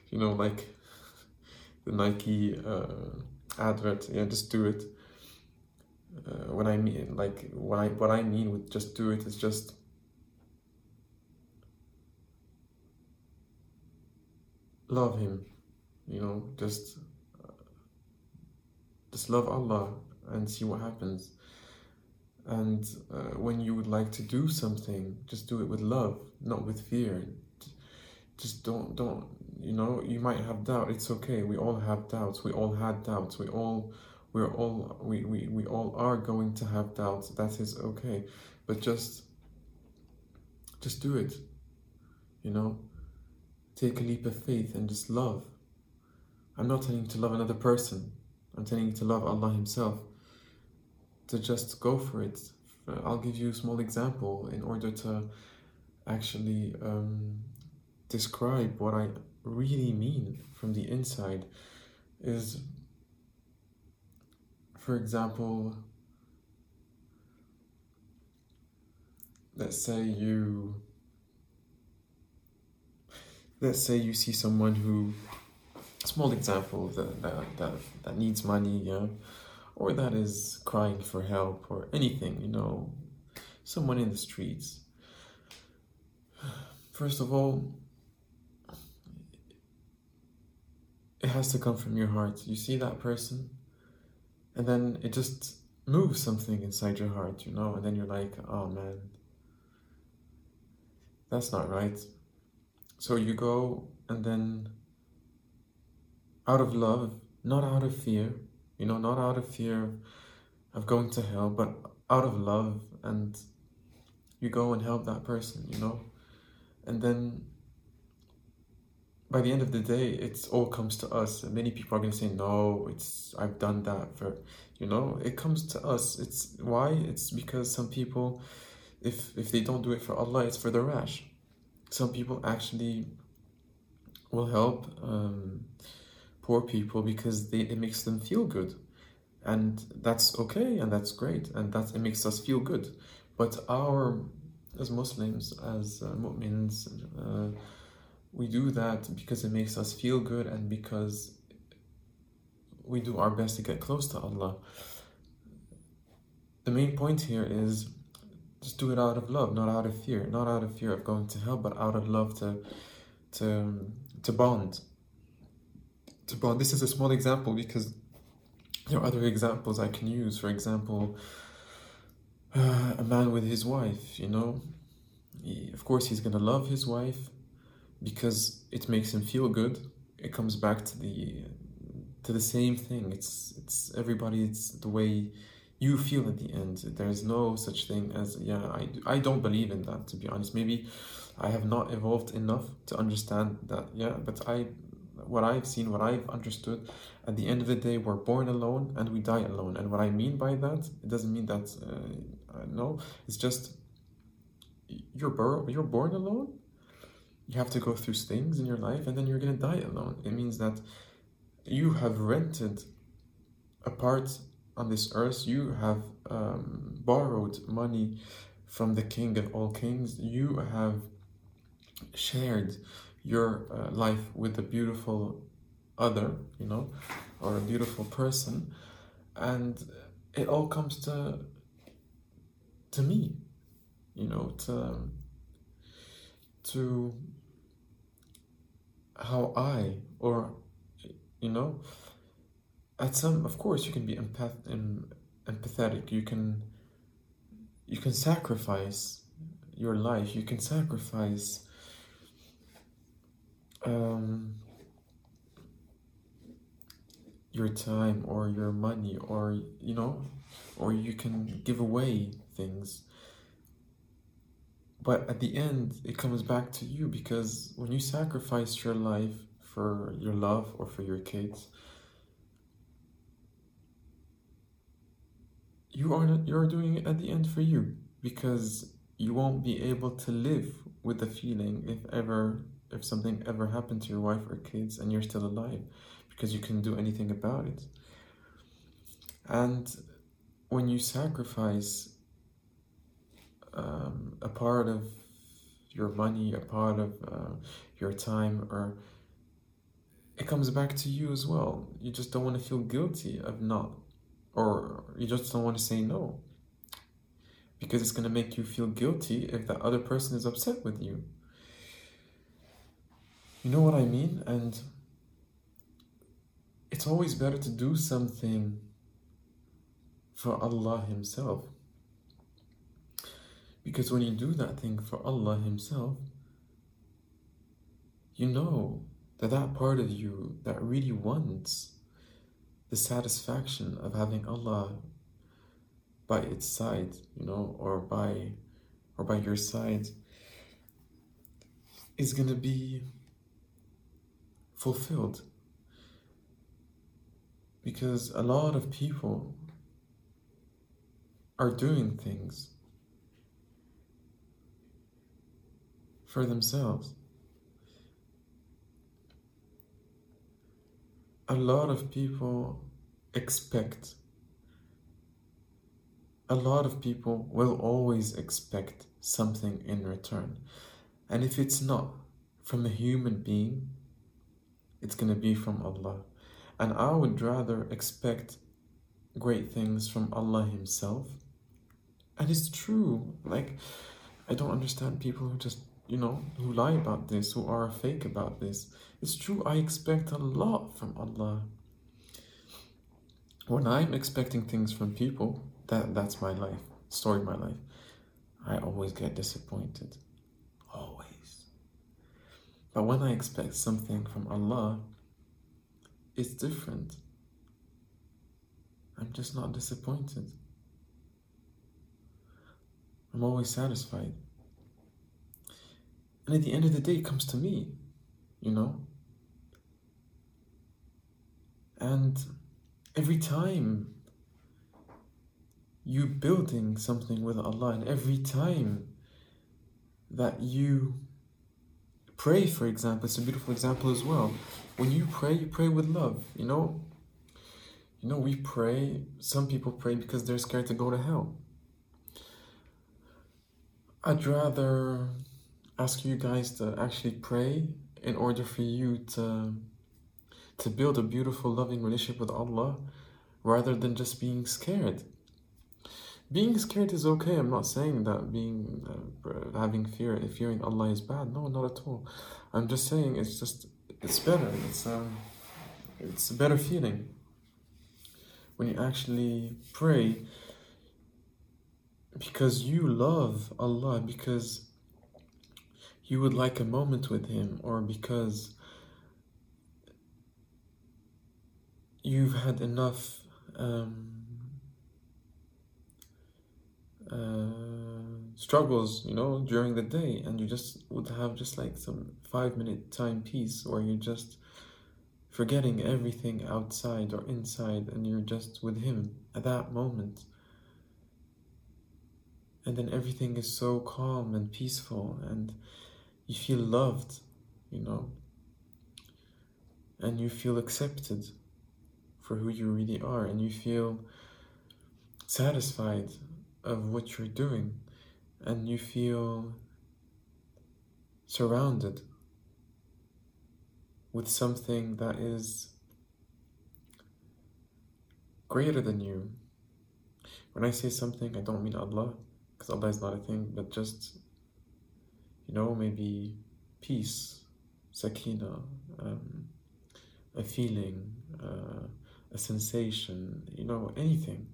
you 0.09 0.17
know 0.17 0.33
like 0.33 0.67
the 1.85 1.91
nike 1.91 2.59
uh, 2.65 2.85
advert 3.59 4.07
yeah 4.09 4.25
just 4.25 4.51
do 4.51 4.65
it 4.65 4.83
uh, 6.27 6.51
what 6.53 6.67
i 6.67 6.77
mean 6.77 7.13
like 7.15 7.49
what 7.53 7.79
i 7.79 7.87
what 7.87 8.11
i 8.11 8.21
mean 8.21 8.51
with 8.51 8.69
just 8.69 8.95
do 8.95 9.11
it 9.11 9.25
is 9.25 9.35
just 9.35 9.73
love 14.87 15.19
him 15.19 15.45
you 16.07 16.19
know 16.21 16.43
just 16.57 16.97
just 19.11 19.29
love 19.29 19.47
allah 19.47 19.89
and 20.31 20.49
see 20.49 20.65
what 20.65 20.81
happens. 20.81 21.29
And 22.47 22.85
uh, 23.11 23.37
when 23.39 23.59
you 23.59 23.73
would 23.73 23.87
like 23.87 24.11
to 24.13 24.21
do 24.21 24.47
something, 24.47 25.17
just 25.25 25.47
do 25.47 25.61
it 25.61 25.65
with 25.65 25.81
love, 25.81 26.19
not 26.41 26.63
with 26.65 26.79
fear. 26.89 27.23
Just 28.37 28.63
don't, 28.63 28.95
don't, 28.95 29.25
you 29.59 29.73
know, 29.73 30.01
you 30.05 30.19
might 30.19 30.39
have 30.39 30.63
doubt. 30.63 30.89
It's 30.89 31.09
okay. 31.11 31.43
We 31.43 31.57
all 31.57 31.79
have 31.79 32.07
doubts. 32.07 32.43
We 32.43 32.51
all 32.51 32.73
had 32.73 33.03
doubts. 33.03 33.39
We 33.39 33.47
all, 33.47 33.93
we're 34.33 34.53
all, 34.53 34.97
we, 35.01 35.23
we, 35.23 35.47
we 35.47 35.65
all 35.65 35.93
are 35.97 36.17
going 36.17 36.53
to 36.55 36.65
have 36.65 36.93
doubts. 36.95 37.29
That 37.29 37.59
is 37.59 37.77
okay. 37.79 38.23
But 38.67 38.81
just, 38.81 39.23
just 40.81 41.01
do 41.01 41.17
it. 41.17 41.33
You 42.43 42.51
know, 42.51 42.79
take 43.75 43.99
a 43.99 44.03
leap 44.03 44.25
of 44.25 44.43
faith 44.43 44.75
and 44.75 44.87
just 44.87 45.09
love. 45.09 45.43
I'm 46.57 46.67
not 46.67 46.83
telling 46.83 47.01
you 47.01 47.07
to 47.07 47.17
love 47.17 47.33
another 47.33 47.53
person. 47.53 48.11
I'm 48.57 48.65
telling 48.65 48.87
you 48.87 48.93
to 48.93 49.05
love 49.05 49.25
Allah 49.25 49.51
Himself 49.51 49.99
to 51.27 51.39
just 51.39 51.79
go 51.79 51.97
for 51.97 52.21
it. 52.21 52.39
I'll 52.87 53.17
give 53.17 53.35
you 53.35 53.49
a 53.49 53.53
small 53.53 53.79
example 53.79 54.47
in 54.53 54.61
order 54.61 54.91
to 54.91 55.23
actually 56.07 56.75
um, 56.81 57.39
describe 58.09 58.79
what 58.79 58.93
I 58.93 59.09
really 59.43 59.91
mean 59.91 60.39
from 60.53 60.73
the 60.73 60.89
inside. 60.89 61.45
Is, 62.23 62.61
for 64.77 64.95
example, 64.95 65.75
let's 69.55 69.81
say 69.81 70.01
you 70.01 70.75
let's 73.61 73.81
say 73.81 73.95
you 73.95 74.13
see 74.13 74.31
someone 74.31 74.75
who 74.75 75.13
small 76.03 76.31
example 76.31 76.87
that 76.89 77.21
that, 77.21 77.57
that, 77.57 77.73
that 78.03 78.17
needs 78.17 78.43
money 78.43 78.81
yeah 78.83 79.07
or 79.75 79.91
that 79.93 80.13
is 80.13 80.61
crying 80.65 81.01
for 81.01 81.21
help 81.21 81.65
or 81.69 81.87
anything, 81.93 82.39
you 82.41 82.47
know, 82.47 82.89
someone 83.63 83.97
in 83.97 84.09
the 84.09 84.17
streets. 84.17 84.79
First 86.93 87.19
of 87.19 87.33
all, 87.33 87.73
it 91.25 91.31
has 91.31 91.51
to 91.51 91.57
come 91.57 91.75
from 91.75 91.97
your 91.97 92.11
heart. 92.17 92.43
You 92.45 92.55
see 92.55 92.77
that 92.77 92.99
person, 92.99 93.49
and 94.55 94.67
then 94.67 94.99
it 95.01 95.11
just 95.11 95.55
moves 95.87 96.21
something 96.21 96.61
inside 96.61 96.99
your 96.99 97.09
heart, 97.09 97.47
you 97.47 97.51
know, 97.51 97.73
and 97.73 97.83
then 97.83 97.95
you're 97.95 98.13
like, 98.19 98.33
oh 98.47 98.67
man, 98.67 98.97
that's 101.31 101.51
not 101.51 101.67
right. 101.67 101.97
So 102.99 103.15
you 103.15 103.33
go 103.33 103.87
and 104.07 104.23
then, 104.23 104.69
out 106.47 106.61
of 106.61 106.75
love, 106.75 107.19
not 107.43 107.63
out 107.63 107.81
of 107.81 107.97
fear, 107.97 108.31
you 108.77 108.85
know, 108.85 108.99
not 108.99 109.17
out 109.17 109.37
of 109.39 109.47
fear 109.47 109.89
of 110.75 110.85
going 110.85 111.09
to 111.09 111.23
hell, 111.23 111.49
but 111.49 111.69
out 112.07 112.23
of 112.23 112.39
love, 112.39 112.81
and 113.01 113.35
you 114.39 114.49
go 114.49 114.73
and 114.73 114.81
help 114.83 115.05
that 115.05 115.23
person, 115.23 115.65
you 115.71 115.79
know, 115.79 116.01
and 116.85 117.01
then 117.01 117.45
by 119.35 119.41
the 119.41 119.51
end 119.51 119.61
of 119.61 119.71
the 119.73 119.81
day, 119.81 120.11
it 120.27 120.47
all 120.53 120.67
comes 120.67 120.95
to 120.95 121.09
us. 121.09 121.43
Many 121.43 121.71
people 121.71 121.97
are 121.97 121.99
going 121.99 122.11
to 122.11 122.17
say, 122.17 122.29
"No, 122.29 122.87
it's 122.89 123.35
I've 123.37 123.59
done 123.59 123.83
that 123.83 124.17
for," 124.17 124.37
you 124.79 124.87
know. 124.87 125.19
It 125.27 125.35
comes 125.35 125.67
to 125.73 125.77
us. 125.85 126.19
It's 126.23 126.39
why? 126.61 126.89
It's 127.11 127.31
because 127.31 127.67
some 127.77 127.89
people, 127.89 128.41
if 129.01 129.37
if 129.37 129.51
they 129.51 129.59
don't 129.59 129.81
do 129.81 129.91
it 129.91 130.01
for 130.01 130.15
Allah, 130.15 130.45
it's 130.45 130.55
for 130.63 130.71
the 130.71 130.81
rash. 130.81 131.25
Some 131.89 132.13
people 132.13 132.39
actually 132.45 133.07
will 134.31 134.49
help. 134.59 134.79
Um, 135.03 135.65
poor 136.45 136.61
people 136.61 137.01
because 137.01 137.49
they, 137.49 137.61
it 137.73 137.77
makes 137.77 138.03
them 138.03 138.19
feel 138.19 138.45
good. 138.45 138.75
And 139.43 139.83
that's 140.01 140.37
okay 140.39 140.77
and 140.79 140.91
that's 140.93 141.11
great 141.11 141.49
and 141.55 141.73
that 141.73 141.95
it 141.95 141.99
makes 141.99 142.25
us 142.25 142.39
feel 142.39 142.59
good. 142.59 142.95
But 143.35 143.57
our, 143.67 144.19
as 144.79 144.89
Muslims, 144.91 145.53
as 145.77 146.03
uh, 146.03 146.13
mu'mins, 146.23 146.75
uh, 147.19 147.49
we 148.35 148.47
do 148.47 148.69
that 148.71 149.15
because 149.15 149.45
it 149.45 149.51
makes 149.51 149.77
us 149.77 149.93
feel 149.93 150.19
good 150.19 150.45
and 150.45 150.69
because 150.69 151.31
we 152.83 152.99
do 152.99 153.17
our 153.17 153.29
best 153.29 153.55
to 153.55 153.61
get 153.61 153.79
close 153.79 154.07
to 154.09 154.19
Allah. 154.19 154.57
The 156.65 156.71
main 156.71 156.97
point 156.97 157.21
here 157.21 157.47
is 157.49 157.89
just 158.61 158.77
do 158.77 158.91
it 158.91 158.99
out 158.99 159.15
of 159.15 159.29
love, 159.29 159.53
not 159.53 159.69
out 159.69 159.85
of 159.85 160.03
fear, 160.03 160.27
not 160.29 160.49
out 160.49 160.63
of 160.63 160.77
fear 160.77 160.91
of 160.91 161.03
going 161.05 161.27
to 161.27 161.39
hell, 161.39 161.55
but 161.55 161.77
out 161.77 161.95
of 161.95 162.09
love 162.09 162.37
to 162.39 162.61
to 163.33 163.89
to 164.23 164.31
bond 164.33 164.81
to 166.27 166.35
bond. 166.35 166.59
This 166.59 166.73
is 166.73 166.81
a 166.81 166.87
small 166.87 167.11
example 167.11 167.53
because 167.53 167.93
there 168.89 168.99
are 168.99 169.05
other 169.05 169.23
examples 169.23 169.79
I 169.79 169.87
can 169.87 170.07
use. 170.07 170.37
For 170.37 170.49
example, 170.49 171.17
uh, 172.53 172.95
a 172.97 173.03
man 173.03 173.31
with 173.31 173.45
his 173.45 173.63
wife, 173.65 174.19
you 174.19 174.27
know, 174.27 174.61
he, 175.41 175.71
of 175.73 175.85
course 175.85 176.07
he's 176.07 176.19
gonna 176.19 176.39
love 176.39 176.67
his 176.67 176.85
wife 176.85 177.29
because 178.01 178.63
it 178.71 178.89
makes 178.89 179.13
him 179.13 179.21
feel 179.21 179.49
good. 179.49 179.79
It 180.17 180.33
comes 180.33 180.55
back 180.55 180.85
to 180.85 180.99
the 180.99 181.45
to 182.23 182.33
the 182.33 182.39
same 182.39 182.75
thing. 182.75 183.11
It's 183.11 183.53
it's 183.57 183.93
everybody. 183.95 184.43
It's 184.43 184.71
the 184.71 184.89
way 184.89 185.27
you 185.79 185.97
feel 185.97 186.27
at 186.27 186.37
the 186.39 186.51
end. 186.53 186.77
There's 186.97 187.23
no 187.23 187.55
such 187.55 187.87
thing 187.87 188.11
as 188.15 188.37
yeah. 188.37 188.63
I 188.65 188.89
I 189.05 189.19
don't 189.19 189.41
believe 189.41 189.71
in 189.71 189.83
that 189.83 190.07
to 190.07 190.15
be 190.15 190.27
honest. 190.27 190.55
Maybe 190.55 190.87
I 191.37 191.49
have 191.49 191.65
not 191.65 191.93
evolved 191.93 192.33
enough 192.33 192.65
to 192.87 192.97
understand 192.97 193.57
that. 193.67 193.89
Yeah, 193.93 194.15
but 194.25 194.47
I 194.47 194.67
what 195.27 195.43
I've 195.43 195.65
seen, 195.65 195.91
what 195.91 196.01
I've 196.01 196.29
understood, 196.29 196.89
at 197.27 197.35
the 197.35 197.47
end 197.47 197.61
of 197.61 197.67
the 197.67 197.75
day, 197.75 197.97
we're 197.97 198.15
born 198.15 198.47
alone 198.47 198.93
and 198.95 199.09
we 199.09 199.19
die 199.19 199.41
alone. 199.41 199.77
And 199.77 199.89
what 199.91 199.99
I 199.99 200.09
mean 200.09 200.37
by 200.37 200.55
that, 200.55 200.89
it 201.03 201.09
doesn't 201.09 201.33
mean 201.33 201.45
that, 201.47 201.75
uh, 201.85 202.65
no, 202.67 202.99
it's 203.27 203.37
just 203.37 203.71
you're, 205.15 205.31
bor- 205.31 205.65
you're 205.69 205.83
born 205.83 206.13
alone. 206.13 206.53
You 207.47 207.57
have 207.57 207.69
to 207.71 207.79
go 207.79 207.93
through 207.93 208.15
things 208.15 208.59
in 208.59 208.65
your 208.65 208.77
life 208.77 209.07
and 209.07 209.17
then 209.17 209.27
you're 209.27 209.39
going 209.39 209.55
to 209.55 209.61
die 209.61 209.81
alone. 209.81 210.15
It 210.23 210.31
means 210.31 210.57
that 210.57 210.79
you 211.63 211.93
have 211.93 212.19
rented 212.19 212.83
a 213.85 213.91
part 213.91 214.39
on 214.77 214.89
this 214.89 215.11
earth, 215.15 215.47
you 215.47 215.71
have 215.79 216.03
um, 216.29 216.95
borrowed 217.05 217.59
money 217.67 218.19
from 218.65 218.95
the 218.95 219.01
King 219.01 219.37
of 219.37 219.53
all 219.55 219.71
kings, 219.71 220.19
you 220.19 220.57
have 220.57 221.01
shared 222.13 222.75
your 223.23 223.65
uh, 223.71 223.89
life 223.91 224.19
with 224.33 224.57
a 224.59 224.61
beautiful 224.61 225.41
other, 225.97 226.31
you 226.59 226.65
know, 226.65 226.89
or 227.39 227.57
a 227.57 227.61
beautiful 227.61 228.05
person, 228.05 228.73
and 229.35 229.83
it 230.33 230.47
all 230.47 230.67
comes 230.67 230.99
to 230.99 231.39
to 232.91 233.01
me, 233.01 233.35
you 234.13 234.27
know, 234.27 234.53
to 234.57 235.09
to 236.63 237.13
how 239.17 239.53
I 239.55 239.97
or 240.19 240.55
you 241.39 241.49
know, 241.49 241.81
at 242.99 243.15
some 243.15 243.45
of 243.45 243.57
course 243.57 243.85
you 243.85 243.91
can 243.91 244.05
be 244.05 244.15
empath 244.15 244.55
em, 244.69 245.11
empathetic. 245.47 246.11
You 246.11 246.21
can 246.21 246.63
you 247.87 247.99
can 247.99 248.13
sacrifice 248.13 249.21
your 249.75 249.95
life. 249.95 250.35
You 250.35 250.43
can 250.43 250.59
sacrifice 250.59 251.65
um, 253.85 254.55
your 257.51 257.69
time 257.69 258.23
or 258.27 258.49
your 258.49 258.71
money 258.71 259.17
or 259.21 259.57
you 259.79 259.93
know 259.93 260.25
or 260.77 260.91
you 260.91 261.13
can 261.13 261.61
give 261.63 261.79
away 261.79 262.31
things 262.55 263.03
but 265.05 265.29
at 265.29 265.39
the 265.39 265.55
end 265.55 265.95
it 266.03 266.17
comes 266.17 266.41
back 266.43 266.71
to 266.73 266.83
you 266.83 267.07
because 267.07 267.73
when 267.77 267.91
you 267.91 267.99
sacrifice 267.99 268.83
your 268.83 268.95
life 268.95 269.37
for 269.61 270.13
your 270.19 270.33
love 270.33 270.73
or 270.77 270.85
for 270.85 271.03
your 271.03 271.19
kids 271.19 271.67
you 275.91 276.13
are 276.13 276.27
you're 276.45 276.67
doing 276.67 276.97
it 276.97 277.07
at 277.07 277.17
the 277.19 277.29
end 277.29 277.49
for 277.49 277.61
you 277.61 277.95
because 278.21 278.91
you 279.17 279.33
won't 279.33 279.63
be 279.63 279.81
able 279.81 280.11
to 280.11 280.31
live 280.31 280.67
with 281.03 281.19
the 281.19 281.27
feeling 281.27 281.83
if 281.87 282.13
ever 282.13 282.65
if 282.91 283.03
something 283.03 283.43
ever 283.47 283.67
happened 283.67 284.01
to 284.01 284.09
your 284.09 284.19
wife 284.19 284.41
or 284.49 284.57
kids 284.57 284.99
and 284.99 285.11
you're 285.11 285.21
still 285.21 285.45
alive 285.45 285.81
because 286.29 286.53
you 286.53 286.59
can 286.59 286.81
do 286.81 286.97
anything 286.97 287.31
about 287.31 287.65
it. 287.65 287.83
And 289.47 289.93
when 290.69 290.89
you 290.89 290.99
sacrifice 290.99 292.09
um, 293.75 294.37
a 294.41 294.49
part 294.49 294.87
of 294.87 295.03
your 295.91 296.09
money, 296.09 296.53
a 296.53 296.59
part 296.59 296.99
of 296.99 297.13
uh, 297.27 297.55
your 297.99 298.13
time, 298.13 298.67
or 298.69 298.97
it 300.37 300.47
comes 300.47 300.69
back 300.69 300.95
to 300.97 301.09
you 301.09 301.31
as 301.31 301.45
well. 301.45 301.87
You 302.01 302.11
just 302.11 302.31
don't 302.31 302.43
want 302.43 302.57
to 302.57 302.63
feel 302.63 302.79
guilty 302.79 303.39
of 303.39 303.61
not, 303.61 303.91
or 304.53 305.03
you 305.17 305.27
just 305.27 305.51
don't 305.51 305.63
want 305.63 305.77
to 305.77 305.83
say 305.83 306.01
no 306.01 306.39
because 307.79 308.01
it's 308.01 308.11
going 308.11 308.23
to 308.23 308.29
make 308.29 308.57
you 308.57 308.63
feel 308.63 308.87
guilty 308.87 309.45
if 309.45 309.67
the 309.67 309.77
other 309.79 309.99
person 309.99 310.37
is 310.37 310.45
upset 310.45 310.83
with 310.83 311.01
you. 311.01 311.23
You 313.63 313.71
know 313.71 313.81
what 313.81 313.95
I 313.95 314.03
mean? 314.03 314.43
And 314.45 314.79
it's 316.91 317.07
always 317.07 317.35
better 317.35 317.57
to 317.57 317.69
do 317.69 317.95
something 317.95 318.79
for 320.33 320.61
Allah 320.61 321.05
Himself. 321.07 321.65
Because 323.85 324.11
when 324.11 324.23
you 324.23 324.31
do 324.31 324.51
that 324.53 324.79
thing 324.79 324.97
for 324.99 325.23
Allah 325.23 325.59
Himself, 325.59 326.17
you 328.35 328.47
know 328.47 329.05
that 329.37 329.51
that 329.51 329.75
part 329.75 329.99
of 329.99 330.09
you 330.09 330.57
that 330.63 330.81
really 330.81 331.11
wants 331.11 331.93
the 332.89 332.97
satisfaction 332.97 333.97
of 334.01 334.15
having 334.15 334.45
Allah 334.47 334.97
by 336.27 336.39
its 336.39 336.67
side, 336.67 337.15
you 337.39 337.45
know, 337.45 337.75
or 337.79 337.99
by 337.99 338.53
or 339.17 339.23
by 339.23 339.35
your 339.35 339.55
side 339.55 340.07
is 342.17 342.33
going 342.33 342.49
to 342.49 342.55
be 342.55 343.03
fulfilled. 344.75 345.43
Because 347.83 348.31
a 348.31 348.41
lot 348.41 348.75
of 348.75 348.89
people 348.89 349.55
are 351.59 351.69
doing 351.69 352.17
things 352.17 352.74
for 356.35 356.45
themselves. 356.45 357.13
A 361.47 361.53
lot 361.53 361.89
of 361.89 362.11
people 362.11 362.83
expect 363.33 364.15
a 366.49 366.55
lot 366.55 366.85
of 366.85 367.01
people 367.01 367.47
will 367.49 367.79
always 367.79 368.35
expect 368.35 369.05
something 369.21 369.81
in 369.87 370.05
return. 370.05 370.57
And 371.29 371.41
if 371.41 371.57
it's 371.57 371.81
not 371.81 372.11
from 372.63 372.85
a 372.85 372.89
human 372.89 373.37
being, 373.41 373.89
it's 375.01 375.15
going 375.15 375.33
to 375.33 375.41
be 375.47 375.55
from 375.55 375.81
Allah. 375.83 376.17
And 376.77 376.91
I 376.91 377.11
would 377.13 377.39
rather 377.39 377.87
expect 377.89 378.57
great 379.39 379.71
things 379.71 380.09
from 380.09 380.33
Allah 380.33 380.65
Himself. 380.65 381.27
And 382.37 382.49
it's 382.49 382.69
true. 382.69 383.33
Like, 383.45 383.77
I 384.49 384.53
don't 384.53 384.71
understand 384.71 385.21
people 385.21 385.47
who 385.47 385.57
just, 385.57 385.79
you 386.07 386.17
know, 386.17 386.43
who 386.57 386.73
lie 386.73 386.91
about 386.91 387.27
this, 387.27 387.53
who 387.53 387.67
are 387.67 387.89
fake 387.89 388.25
about 388.25 388.59
this. 388.59 388.87
It's 389.21 389.35
true, 389.35 389.63
I 389.65 389.75
expect 389.75 390.31
a 390.31 390.37
lot 390.37 390.97
from 390.97 391.15
Allah. 391.17 391.61
When 393.67 393.87
I'm 393.87 394.13
expecting 394.13 394.63
things 394.63 394.93
from 394.93 395.15
people, 395.15 395.63
that 395.87 396.13
that's 396.13 396.41
my 396.41 396.51
life, 396.51 396.79
story 397.09 397.39
of 397.39 397.45
my 397.45 397.55
life. 397.55 397.77
I 398.67 398.77
always 398.77 399.13
get 399.13 399.35
disappointed. 399.35 400.17
Always. 400.93 401.65
But 402.93 403.03
when 403.03 403.21
I 403.21 403.31
expect 403.31 403.75
something 403.75 404.25
from 404.25 404.47
Allah, 404.47 404.99
it's 406.35 406.53
different. 406.53 407.15
I'm 409.17 409.31
just 409.33 409.55
not 409.55 409.71
disappointed. 409.71 410.51
I'm 413.33 413.43
always 413.43 413.69
satisfied. 413.69 414.33
And 416.45 416.55
at 416.55 416.61
the 416.61 416.73
end 416.73 416.85
of 416.85 416.93
the 416.93 417.01
day, 417.01 417.15
it 417.15 417.25
comes 417.25 417.45
to 417.47 417.57
me, 417.57 417.87
you 418.59 418.71
know? 418.71 419.01
And 421.99 422.37
every 423.15 423.37
time 423.37 424.13
you 426.03 426.27
building 426.27 426.97
something 426.97 427.41
with 427.41 427.57
Allah, 427.57 427.93
and 427.93 428.07
every 428.07 428.37
time 428.37 429.07
that 430.29 430.61
you 430.61 431.15
pray, 432.37 432.67
for 432.67 432.85
example, 432.85 433.25
it's 433.25 433.37
a 433.37 433.41
beautiful 433.41 433.73
example 433.73 434.11
as 434.11 434.23
well. 434.23 434.53
When 434.97 435.11
you 435.11 435.25
pray, 435.25 435.53
you 435.53 435.65
pray 435.65 435.87
with 435.87 436.05
love. 436.05 436.45
You 436.55 436.65
know, 436.65 437.01
you 438.21 438.29
know, 438.29 438.37
we 438.37 438.55
pray. 438.55 439.21
Some 439.39 439.67
people 439.67 439.91
pray 439.91 440.15
because 440.15 440.45
they're 440.45 440.57
scared 440.57 440.87
to 440.87 440.93
go 440.93 441.09
to 441.09 441.17
hell. 441.17 441.55
I'd 444.23 444.45
rather 444.45 445.29
ask 445.97 446.25
you 446.25 446.35
guys 446.35 446.71
to 446.79 446.95
actually 446.97 447.31
pray 447.31 447.89
in 448.23 448.35
order 448.35 448.63
for 448.63 448.81
you 448.81 449.17
to 449.35 449.75
to 450.77 450.89
build 450.89 451.17
a 451.17 451.23
beautiful, 451.23 451.71
loving 451.71 452.03
relationship 452.03 452.39
with 452.39 452.51
Allah, 452.51 452.97
rather 453.63 453.95
than 453.95 454.13
just 454.13 454.41
being 454.41 454.65
scared 454.65 455.23
being 456.51 456.77
scared 456.77 457.11
is 457.11 457.25
okay. 457.25 457.55
I'm 457.55 457.69
not 457.69 457.85
saying 457.87 458.23
that 458.25 458.51
being 458.51 459.05
uh, 459.09 459.79
having 459.79 460.05
fear, 460.05 460.39
fearing 460.55 460.81
Allah 460.81 461.09
is 461.09 461.21
bad. 461.21 461.53
No, 461.53 461.67
not 461.67 461.85
at 461.85 462.05
all. 462.05 462.25
I'm 462.73 462.87
just 462.87 463.07
saying 463.07 463.35
it's 463.35 463.59
just 463.59 463.87
it's 464.21 464.39
better. 464.39 464.71
It's 464.87 465.05
um, 465.07 465.37
it's 466.19 466.51
a 466.51 466.53
better 466.53 466.77
feeling 466.77 467.29
when 468.75 468.89
you 468.89 469.01
actually 469.01 469.77
pray 469.93 470.43
because 472.37 472.83
you 472.83 473.07
love 473.07 473.73
Allah 473.79 474.19
because 474.19 474.81
you 476.27 476.41
would 476.41 476.53
like 476.53 476.79
a 476.79 476.85
moment 476.85 477.29
with 477.29 477.47
Him 477.47 477.79
or 477.83 478.01
because 478.01 478.73
you've 482.23 482.55
had 482.55 482.81
enough. 482.81 483.39
Um, 483.77 484.31
uh, 487.31 487.95
struggles, 488.55 489.25
you 489.25 489.33
know, 489.33 489.59
during 489.59 489.95
the 489.95 490.01
day, 490.01 490.41
and 490.45 490.59
you 490.59 490.65
just 490.65 491.03
would 491.09 491.27
have 491.29 491.55
just 491.55 491.77
like 491.77 491.97
some 491.97 492.31
five 492.43 492.77
minute 492.77 493.11
time 493.11 493.41
piece 493.41 493.85
where 493.85 494.01
you're 494.01 494.15
just 494.15 494.57
forgetting 495.49 496.03
everything 496.03 496.65
outside 496.67 497.33
or 497.33 497.43
inside, 497.47 498.07
and 498.09 498.25
you're 498.27 498.41
just 498.41 498.83
with 498.83 499.01
Him 499.01 499.35
at 499.53 499.63
that 499.63 499.91
moment. 499.91 500.45
And 502.85 502.95
then 502.95 503.09
everything 503.11 503.57
is 503.57 503.75
so 503.75 503.99
calm 503.99 504.53
and 504.53 504.71
peaceful, 504.71 505.39
and 505.43 505.73
you 506.47 506.55
feel 506.55 506.79
loved, 506.79 507.39
you 507.89 507.99
know, 507.99 508.31
and 510.19 510.39
you 510.39 510.49
feel 510.49 510.77
accepted 510.77 511.45
for 512.41 512.55
who 512.55 512.69
you 512.69 512.87
really 512.91 513.19
are, 513.21 513.45
and 513.45 513.59
you 513.59 513.69
feel 513.69 514.19
satisfied 515.47 516.29
of 516.83 517.09
what 517.09 517.37
you're 517.37 517.47
doing 517.47 517.93
and 518.65 518.87
you 518.87 518.97
feel 518.97 519.73
surrounded 521.47 522.21
with 524.33 524.47
something 524.47 525.15
that 525.15 525.35
is 525.39 525.89
greater 528.67 529.01
than 529.01 529.19
you. 529.19 529.51
When 530.73 530.83
I 530.83 530.91
say 530.91 531.09
something, 531.09 531.55
I 531.55 531.61
don't 531.61 531.83
mean 531.83 531.95
Allah, 531.95 532.33
because 532.73 532.89
Allah 532.89 533.07
is 533.07 533.21
not 533.21 533.33
a 533.33 533.37
thing, 533.37 533.71
but 533.73 533.91
just, 533.91 534.37
you 535.67 535.73
know, 535.73 535.95
maybe 535.95 536.55
peace, 537.01 537.61
sakina, 538.11 538.79
um, 539.19 539.65
a 540.55 540.63
feeling, 540.63 541.33
uh, 541.61 542.07
a 542.53 542.57
sensation, 542.57 543.63
you 543.75 543.83
know, 543.83 544.11
anything. 544.15 544.67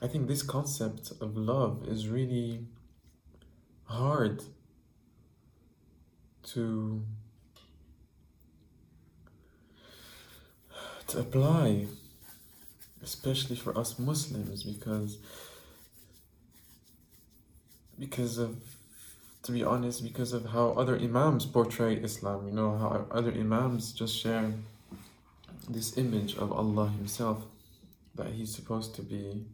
I 0.00 0.08
think 0.08 0.28
this 0.28 0.42
concept 0.42 1.12
of 1.20 1.36
love 1.36 1.86
is 1.88 2.08
really 2.08 2.66
hard 3.84 4.42
to 6.42 7.02
to 11.06 11.20
apply 11.20 11.86
especially 13.02 13.54
for 13.54 13.76
us 13.78 13.98
Muslims 13.98 14.64
because 14.64 15.18
because 17.98 18.36
of 18.36 18.56
to 19.46 19.52
be 19.52 19.64
honest 19.64 20.02
because 20.02 20.32
of 20.32 20.46
how 20.46 20.70
other 20.70 20.96
imams 20.98 21.46
portray 21.46 21.94
Islam 21.94 22.46
you 22.48 22.54
know 22.54 22.76
how 22.76 23.06
other 23.10 23.32
imams 23.32 23.92
just 23.92 24.14
share 24.14 24.52
this 25.68 25.96
image 25.96 26.36
of 26.36 26.52
Allah 26.52 26.88
himself 26.88 27.44
that 28.14 28.28
he's 28.28 28.54
supposed 28.54 28.94
to 28.96 29.02
be 29.02 29.44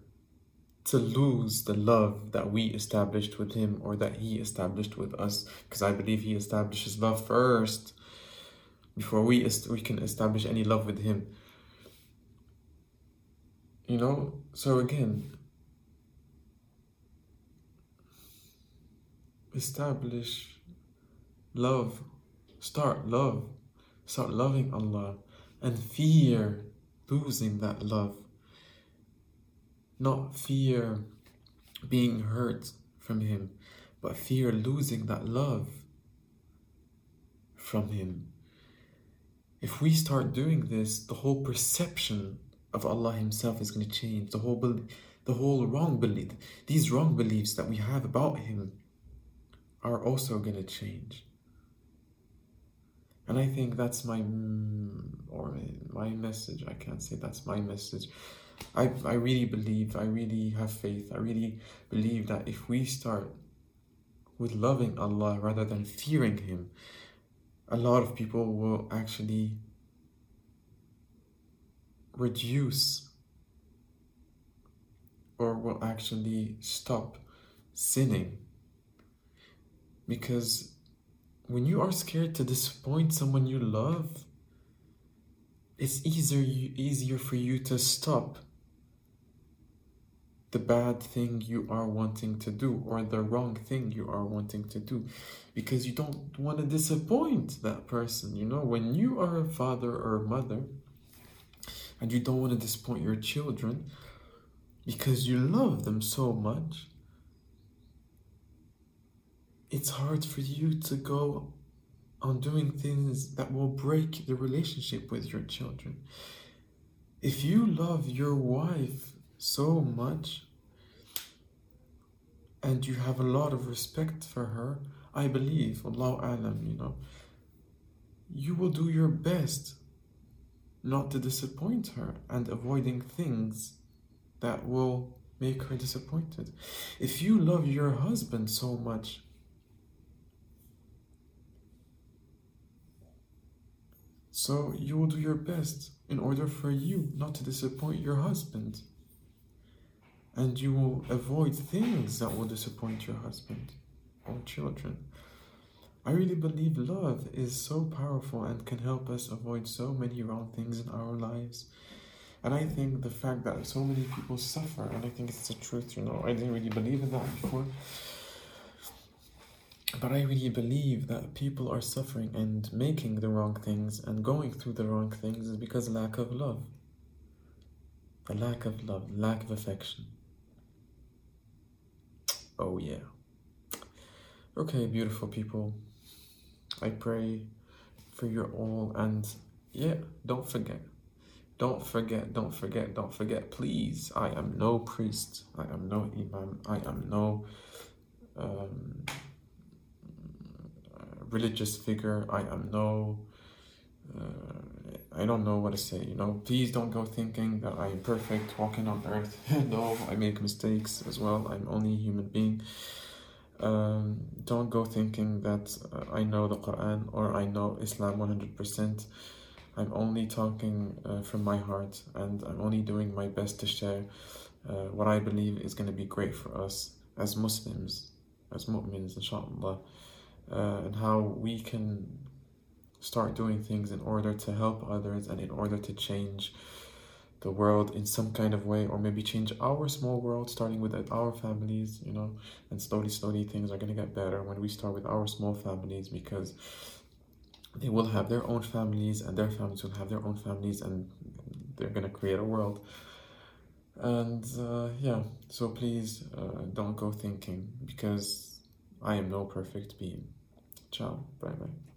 to 0.85 0.97
lose 0.97 1.63
the 1.63 1.75
love 1.75 2.31
that 2.31 2.51
we 2.51 2.65
established 2.67 3.37
with 3.37 3.53
Him 3.53 3.79
or 3.83 3.95
that 3.97 4.17
He 4.17 4.39
established 4.39 4.97
with 4.97 5.13
us. 5.19 5.45
Because 5.67 5.83
I 5.83 5.91
believe 5.91 6.21
He 6.21 6.33
establishes 6.35 6.99
love 6.99 7.25
first 7.25 7.93
before 8.97 9.21
we, 9.21 9.45
est- 9.45 9.67
we 9.67 9.81
can 9.81 9.99
establish 9.99 10.45
any 10.45 10.63
love 10.63 10.87
with 10.87 11.03
Him. 11.03 11.27
You 13.89 13.97
know, 13.97 14.34
so 14.54 14.80
again, 14.80 15.36
establish 19.54 20.56
love, 21.54 21.99
start 22.62 23.06
love 23.06 23.43
Start 24.10 24.32
loving 24.32 24.73
Allah 24.73 25.17
and 25.62 25.78
fear 25.78 26.65
losing 27.12 27.60
that 27.60 27.84
love. 27.84 28.17
Not 29.99 30.36
fear 30.36 30.97
being 31.88 32.21
hurt 32.21 32.71
from 32.97 33.21
Him, 33.21 33.52
but 34.02 34.17
fear 34.17 34.52
losing 34.52 35.06
that 35.06 35.28
love 35.28 35.67
from 37.56 37.89
Him. 37.89 38.30
If 39.62 39.80
we 39.80 39.91
start 39.93 40.34
doing 40.34 40.62
this, 40.62 40.97
the 41.06 41.13
whole 41.13 41.43
perception 41.43 42.39
of 42.73 42.86
Allah 42.86 43.13
Himself 43.13 43.62
is 43.62 43.71
going 43.71 43.86
to 43.86 43.91
change. 43.91 44.32
The 44.32 44.39
whole, 44.39 44.55
belief, 44.55 44.84
the 45.25 45.34
whole 45.34 45.65
wrong 45.65 45.99
belief, 45.99 46.32
these 46.67 46.91
wrong 46.91 47.15
beliefs 47.15 47.53
that 47.55 47.67
we 47.67 47.77
have 47.77 48.05
about 48.05 48.39
Him, 48.39 48.71
are 49.84 50.03
also 50.03 50.39
going 50.39 50.55
to 50.55 50.63
change. 50.63 51.23
And 53.27 53.38
I 53.38 53.45
think 53.47 53.77
that's 53.77 54.03
my 54.03 54.19
mm, 54.19 55.01
or 55.29 55.55
my 55.93 56.10
message. 56.10 56.63
I 56.67 56.73
can't 56.73 57.01
say 57.01 57.15
that's 57.15 57.45
my 57.45 57.60
message. 57.60 58.08
I 58.75 58.89
I 59.05 59.13
really 59.13 59.45
believe. 59.45 59.95
I 59.95 60.03
really 60.03 60.49
have 60.58 60.71
faith. 60.71 61.12
I 61.13 61.17
really 61.17 61.60
believe 61.89 62.27
that 62.27 62.47
if 62.47 62.67
we 62.67 62.86
start 62.86 63.32
with 64.39 64.53
loving 64.55 64.97
Allah 64.97 65.38
rather 65.39 65.63
than 65.63 65.86
fearing 65.86 66.38
Him, 66.38 66.71
a 67.67 67.77
lot 67.77 68.01
of 68.01 68.15
people 68.15 68.45
will 68.45 68.88
actually 68.91 69.51
reduce 72.19 73.10
or 75.38 75.53
will 75.53 75.84
actually 75.84 76.58
stop 76.60 77.17
sinning. 77.73 78.38
Because 80.08 80.73
when 81.47 81.65
you 81.65 81.82
are 81.82 81.91
scared 81.91 82.36
to 82.36 82.43
disappoint 82.43 83.13
someone 83.13 83.47
you 83.47 83.60
love, 83.60 84.25
it's 85.77 86.05
easier 86.05 86.43
easier 86.75 87.17
for 87.17 87.38
you 87.38 87.58
to 87.60 87.79
stop 87.79 88.38
the 90.51 90.60
bad 90.60 91.01
thing 91.01 91.41
you 91.45 91.67
are 91.69 91.86
wanting 91.86 92.39
to 92.39 92.51
do 92.51 92.84
or 92.88 93.03
the 93.03 93.21
wrong 93.21 93.55
thing 93.55 93.91
you 93.91 94.10
are 94.10 94.25
wanting 94.25 94.67
to 94.67 94.79
do. 94.79 95.05
Because 95.53 95.86
you 95.86 95.93
don't 95.93 96.38
want 96.39 96.58
to 96.58 96.65
disappoint 96.65 97.62
that 97.62 97.88
person 97.88 98.36
you 98.36 98.45
know? 98.45 98.62
When 98.62 98.93
you 98.93 99.19
are 99.19 99.39
a 99.39 99.45
father 99.45 99.91
or 99.91 100.17
a 100.17 100.27
mother 100.27 100.63
and 102.01 102.12
you 102.12 102.19
don't 102.19 102.39
want 102.41 102.53
to 102.53 102.59
disappoint 102.59 103.03
your 103.03 103.15
children 103.15 103.89
because 104.85 105.27
you 105.27 105.38
love 105.38 105.85
them 105.85 106.01
so 106.01 106.33
much 106.33 106.88
it's 109.69 109.89
hard 109.89 110.25
for 110.25 110.41
you 110.41 110.73
to 110.73 110.95
go 110.95 111.53
on 112.21 112.39
doing 112.39 112.71
things 112.71 113.35
that 113.35 113.53
will 113.53 113.67
break 113.67 114.25
the 114.25 114.35
relationship 114.35 115.12
with 115.12 115.31
your 115.31 115.43
children. 115.43 116.01
If 117.21 117.43
you 117.43 117.65
love 117.65 118.09
your 118.09 118.35
wife 118.35 119.12
so 119.38 119.81
much 119.81 120.43
and 122.63 122.85
you 122.85 122.95
have 122.95 123.19
a 123.19 123.23
lot 123.23 123.53
of 123.53 123.67
respect 123.67 124.23
for 124.23 124.47
her, 124.47 124.79
I 125.13 125.27
believe, 125.27 125.85
Allah 125.85 126.19
Alam, 126.21 126.62
you 126.63 126.73
know, 126.73 126.95
you 128.33 128.53
will 128.55 128.69
do 128.69 128.89
your 128.89 129.07
best 129.07 129.75
not 130.83 131.11
to 131.11 131.19
disappoint 131.19 131.89
her 131.95 132.13
and 132.29 132.47
avoiding 132.47 133.01
things 133.01 133.73
that 134.39 134.67
will 134.67 135.15
make 135.39 135.63
her 135.63 135.75
disappointed. 135.75 136.51
If 136.99 137.21
you 137.21 137.39
love 137.39 137.67
your 137.67 137.91
husband 137.91 138.49
so 138.49 138.77
much, 138.77 139.21
So 144.45 144.73
you 144.79 144.97
will 144.97 145.07
do 145.07 145.19
your 145.19 145.35
best 145.35 145.91
in 146.07 146.17
order 146.17 146.47
for 146.47 146.71
you 146.71 147.11
not 147.13 147.35
to 147.35 147.43
disappoint 147.43 147.99
your 147.99 148.15
husband. 148.15 148.79
And 150.33 150.57
you 150.57 150.73
will 150.73 151.03
avoid 151.09 151.53
things 151.53 152.19
that 152.19 152.29
will 152.29 152.45
disappoint 152.45 153.05
your 153.05 153.17
husband 153.17 153.73
or 154.25 154.37
children. 154.45 154.95
I 156.05 156.12
really 156.12 156.35
believe 156.35 156.77
love 156.77 157.27
is 157.33 157.55
so 157.55 157.83
powerful 157.83 158.43
and 158.45 158.65
can 158.65 158.79
help 158.79 159.09
us 159.09 159.29
avoid 159.29 159.67
so 159.67 159.93
many 159.93 160.23
wrong 160.23 160.51
things 160.55 160.79
in 160.79 160.89
our 160.89 161.13
lives. 161.13 161.65
And 162.43 162.53
I 162.53 162.63
think 162.63 163.01
the 163.01 163.09
fact 163.09 163.43
that 163.43 163.65
so 163.67 163.83
many 163.83 164.03
people 164.03 164.38
suffer, 164.38 164.89
and 164.89 165.05
I 165.05 165.09
think 165.09 165.29
it's 165.29 165.49
the 165.49 165.55
truth, 165.55 165.97
you 165.97 166.03
know, 166.03 166.23
I 166.25 166.33
didn't 166.33 166.53
really 166.53 166.69
believe 166.69 167.03
in 167.03 167.12
that 167.12 167.41
before. 167.41 167.65
But 169.99 170.13
I 170.13 170.21
really 170.21 170.49
believe 170.49 171.07
that 171.07 171.33
people 171.33 171.69
are 171.69 171.81
suffering 171.81 172.31
and 172.33 172.71
making 172.71 173.19
the 173.19 173.27
wrong 173.27 173.55
things 173.55 173.99
and 173.99 174.23
going 174.23 174.53
through 174.53 174.73
the 174.73 174.85
wrong 174.85 175.12
things 175.12 175.47
is 175.47 175.57
because 175.57 175.89
lack 175.89 176.17
of 176.17 176.31
love. 176.31 176.63
The 178.27 178.35
lack 178.35 178.65
of 178.65 178.88
love, 178.88 179.12
lack 179.17 179.43
of 179.43 179.51
affection. 179.51 180.05
Oh, 182.57 182.77
yeah. 182.77 182.99
Okay, 184.55 184.85
beautiful 184.85 185.27
people. 185.27 185.73
I 186.81 186.89
pray 186.89 187.41
for 188.11 188.25
you 188.25 188.43
all 188.55 188.91
and 188.95 189.27
yeah, 189.71 189.95
don't 190.25 190.49
forget. 190.49 190.81
Don't 191.57 191.85
forget, 191.85 192.33
don't 192.33 192.53
forget, 192.53 192.93
don't 192.93 193.13
forget. 193.13 193.51
Please, 193.51 194.11
I 194.15 194.29
am 194.29 194.55
no 194.57 194.79
priest. 194.79 195.43
I 195.57 195.63
am 195.63 195.89
no 195.89 196.09
imam. 196.15 196.59
I 196.65 196.77
am 196.77 197.07
no. 197.09 197.45
Um, 198.37 199.03
religious 201.31 201.77
figure. 201.77 202.25
I 202.29 202.41
am 202.41 202.69
no, 202.71 203.19
uh, 204.17 205.21
I 205.21 205.25
don't 205.25 205.43
know 205.43 205.57
what 205.57 205.71
to 205.71 205.77
say. 205.77 205.97
You 205.97 206.15
know, 206.15 206.41
please 206.45 206.71
don't 206.71 206.91
go 206.91 207.05
thinking 207.05 207.59
that 207.61 207.73
I 207.77 207.87
am 207.87 207.99
perfect 207.99 208.57
walking 208.57 208.87
on 208.87 209.03
earth. 209.07 209.37
no, 209.69 209.97
I 210.09 210.15
make 210.15 210.41
mistakes 210.41 211.03
as 211.07 211.19
well. 211.19 211.47
I'm 211.49 211.67
only 211.69 211.93
a 211.93 211.97
human 211.97 212.27
being. 212.27 212.61
Um, 213.59 214.21
don't 214.45 214.69
go 214.69 214.85
thinking 214.85 215.41
that 215.41 215.77
uh, 215.91 216.13
I 216.13 216.23
know 216.23 216.47
the 216.47 216.57
Quran 216.57 217.09
or 217.11 217.35
I 217.35 217.45
know 217.45 217.77
Islam 217.81 218.17
100%. 218.17 219.05
I'm 219.77 219.93
only 219.93 220.27
talking 220.27 220.97
uh, 221.05 221.21
from 221.21 221.43
my 221.43 221.57
heart 221.57 222.01
and 222.15 222.43
I'm 222.43 222.61
only 222.61 222.81
doing 222.81 223.13
my 223.13 223.27
best 223.27 223.59
to 223.61 223.67
share 223.67 224.03
uh, 224.67 224.87
what 224.91 225.07
I 225.07 225.19
believe 225.19 225.59
is 225.61 225.73
going 225.73 225.87
to 225.87 225.93
be 225.93 226.05
great 226.05 226.35
for 226.35 226.61
us 226.61 226.91
as 227.17 227.35
Muslims, 227.35 228.11
as 228.53 228.65
mu'mins, 228.65 229.15
inshallah 229.15 229.79
uh, 230.51 230.81
and 230.85 230.95
how 230.95 231.19
we 231.19 231.59
can 231.59 232.07
start 232.99 233.35
doing 233.35 233.63
things 233.63 233.91
in 233.91 234.01
order 234.01 234.33
to 234.33 234.53
help 234.53 234.85
others 234.89 235.27
and 235.27 235.39
in 235.39 235.49
order 235.49 235.77
to 235.77 235.93
change 235.93 236.53
the 237.41 237.52
world 237.52 237.95
in 237.95 238.06
some 238.06 238.34
kind 238.34 238.54
of 238.54 238.65
way 238.65 238.86
or 238.86 238.97
maybe 238.99 239.23
change 239.23 239.54
our 239.62 239.88
small 239.88 240.19
world 240.19 240.49
starting 240.49 240.82
with 240.82 240.93
our 241.12 241.32
families 241.32 241.99
you 242.06 242.12
know 242.12 242.36
and 242.69 242.82
slowly 242.82 243.10
slowly 243.10 243.43
things 243.45 243.71
are 243.71 243.78
going 243.78 243.95
to 243.95 243.99
get 244.02 244.13
better 244.13 244.43
when 244.43 244.60
we 244.60 244.67
start 244.67 244.93
with 244.93 245.06
our 245.06 245.28
small 245.28 245.56
families 245.56 246.10
because 246.10 246.54
they 247.75 247.89
will 247.89 248.08
have 248.08 248.30
their 248.30 248.45
own 248.47 248.62
families 248.62 249.21
and 249.21 249.38
their 249.38 249.49
families 249.49 249.84
will 249.84 249.91
have 249.91 250.10
their 250.10 250.23
own 250.25 250.36
families 250.36 250.82
and 250.82 251.10
they're 251.78 251.89
going 251.89 252.04
to 252.04 252.10
create 252.10 252.39
a 252.39 252.43
world. 252.43 252.86
And 253.95 254.43
uh, 254.58 254.89
yeah 254.99 255.23
so 255.49 255.69
please 255.69 256.23
uh, 256.38 256.63
don't 256.73 256.95
go 256.95 257.12
thinking 257.12 257.67
because 257.86 258.60
i 259.02 259.15
am 259.15 259.30
no 259.30 259.45
perfect 259.45 259.99
being. 259.99 260.28
Ciao, 260.91 261.23
bye 261.41 261.49
bye. 261.49 261.88